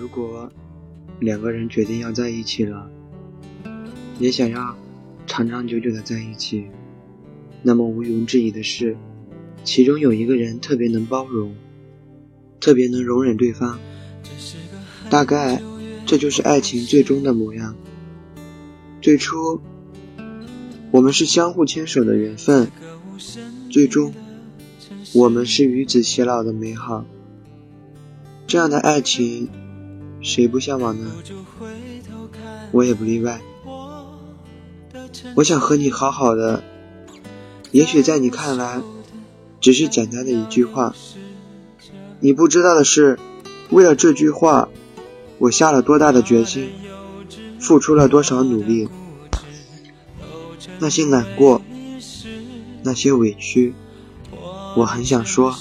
[0.00, 0.50] 如果
[1.18, 2.88] 两个人决定要在一起了，
[4.18, 4.76] 也想要
[5.26, 6.66] 长长久久的在一起，
[7.62, 8.96] 那么毋庸置疑的是，
[9.64, 11.54] 其中有一个人特别能包容，
[12.60, 13.78] 特别能容忍对方。
[15.10, 15.60] 大概
[16.06, 17.74] 这就是爱情最终的模样。
[19.00, 19.60] 最初，
[20.90, 22.70] 我们是相互牵手的缘分，
[23.70, 24.12] 最终，
[25.14, 27.04] 我们是与子偕老的美好。
[28.46, 29.48] 这样的爱情，
[30.28, 31.10] 谁不向往呢？
[32.70, 33.40] 我也不例外。
[35.34, 36.62] 我想和你好好的，
[37.70, 38.82] 也许在你看来，
[39.58, 40.94] 只是简单的一句话。
[42.20, 43.18] 你不知道的是，
[43.70, 44.68] 为了这句话，
[45.38, 46.68] 我下了多大的决心。
[47.58, 48.86] 付出了多少努力？
[50.78, 51.62] 那些难过，
[52.82, 53.74] 那些委屈，
[54.76, 55.56] 我很想说。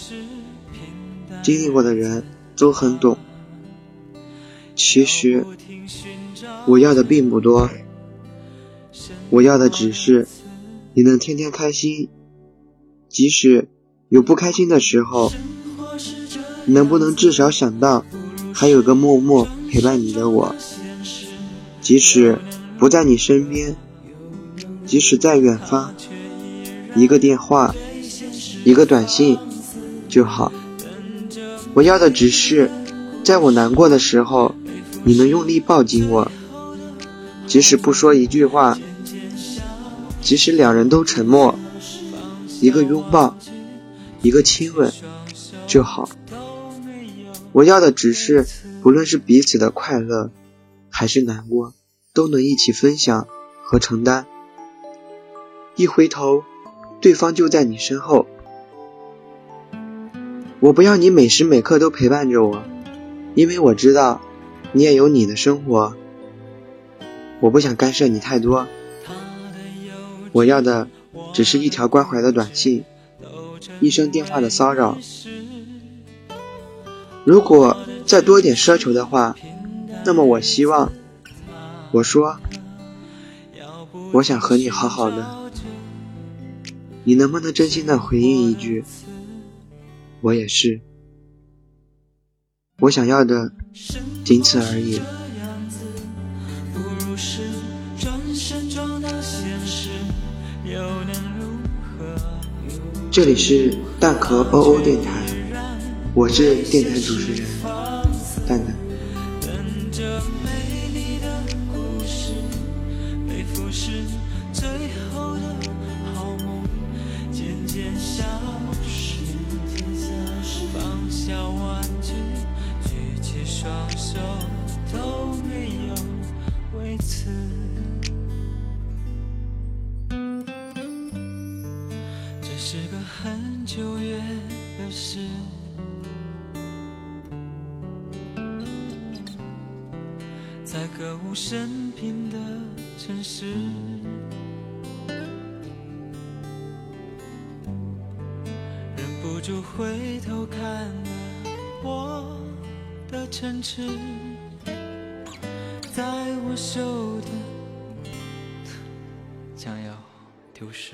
[1.41, 2.25] 经历过的人
[2.57, 3.17] 都很懂。
[4.77, 5.43] 其实，
[6.67, 7.69] 我要的并不多，
[9.31, 10.27] 我要的只是
[10.93, 12.09] 你能天天开心，
[13.09, 13.67] 即使
[14.07, 15.33] 有不开心的时候，
[16.65, 18.05] 能不能至少想到
[18.53, 20.55] 还有个默默陪伴你的我？
[21.81, 22.37] 即使
[22.77, 23.75] 不在你身边，
[24.85, 25.95] 即使在远方，
[26.95, 27.73] 一个电话，
[28.63, 29.39] 一个短信
[30.07, 30.51] 就好。
[31.73, 32.69] 我要的只是，
[33.23, 34.53] 在我难过的时候，
[35.07, 36.29] 你能用力抱紧我。
[37.47, 38.77] 即使不说一句话，
[40.21, 41.57] 即使两人都沉默，
[42.59, 43.37] 一个拥抱，
[44.21, 44.91] 一个亲吻
[45.65, 46.09] 就好。
[47.53, 48.45] 我要的只是，
[48.83, 50.29] 不论是彼此的快乐，
[50.89, 51.73] 还是难过。
[52.13, 53.27] 都能一起分享
[53.63, 54.25] 和承担。
[55.75, 56.43] 一回头，
[56.99, 58.25] 对方就在你身后。
[60.59, 62.63] 我不要你每时每刻都陪伴着我，
[63.35, 64.19] 因为我知道
[64.73, 65.95] 你也有你的生活。
[67.39, 68.67] 我不想干涉你太多，
[70.31, 70.87] 我要的
[71.33, 72.83] 只是一条关怀的短信，
[73.79, 74.97] 一声电话的骚扰。
[77.25, 79.35] 如果再多一点奢求的话，
[80.05, 80.91] 那么我希望。
[81.91, 82.37] 我说，
[84.13, 85.51] 我想和你好好的，
[87.03, 88.83] 你能不能真心的回应一句？
[90.21, 90.81] 我也是，
[92.87, 93.51] 我想要的
[94.23, 95.01] 仅此而已。
[103.11, 105.11] 这里是蛋壳 OO 电台，
[106.13, 107.45] 我是电台主持人
[108.47, 108.73] 蛋蛋。
[132.41, 134.19] 这是个很久远
[134.77, 135.19] 的事，
[140.65, 142.37] 在歌舞升平的
[142.97, 143.45] 城市，
[148.97, 150.91] 忍不住回头看了
[151.83, 152.37] 我
[153.09, 153.87] 的城池，
[155.97, 156.03] 在
[156.47, 157.27] 我手的
[159.55, 159.97] 将要
[160.53, 160.93] 丢失。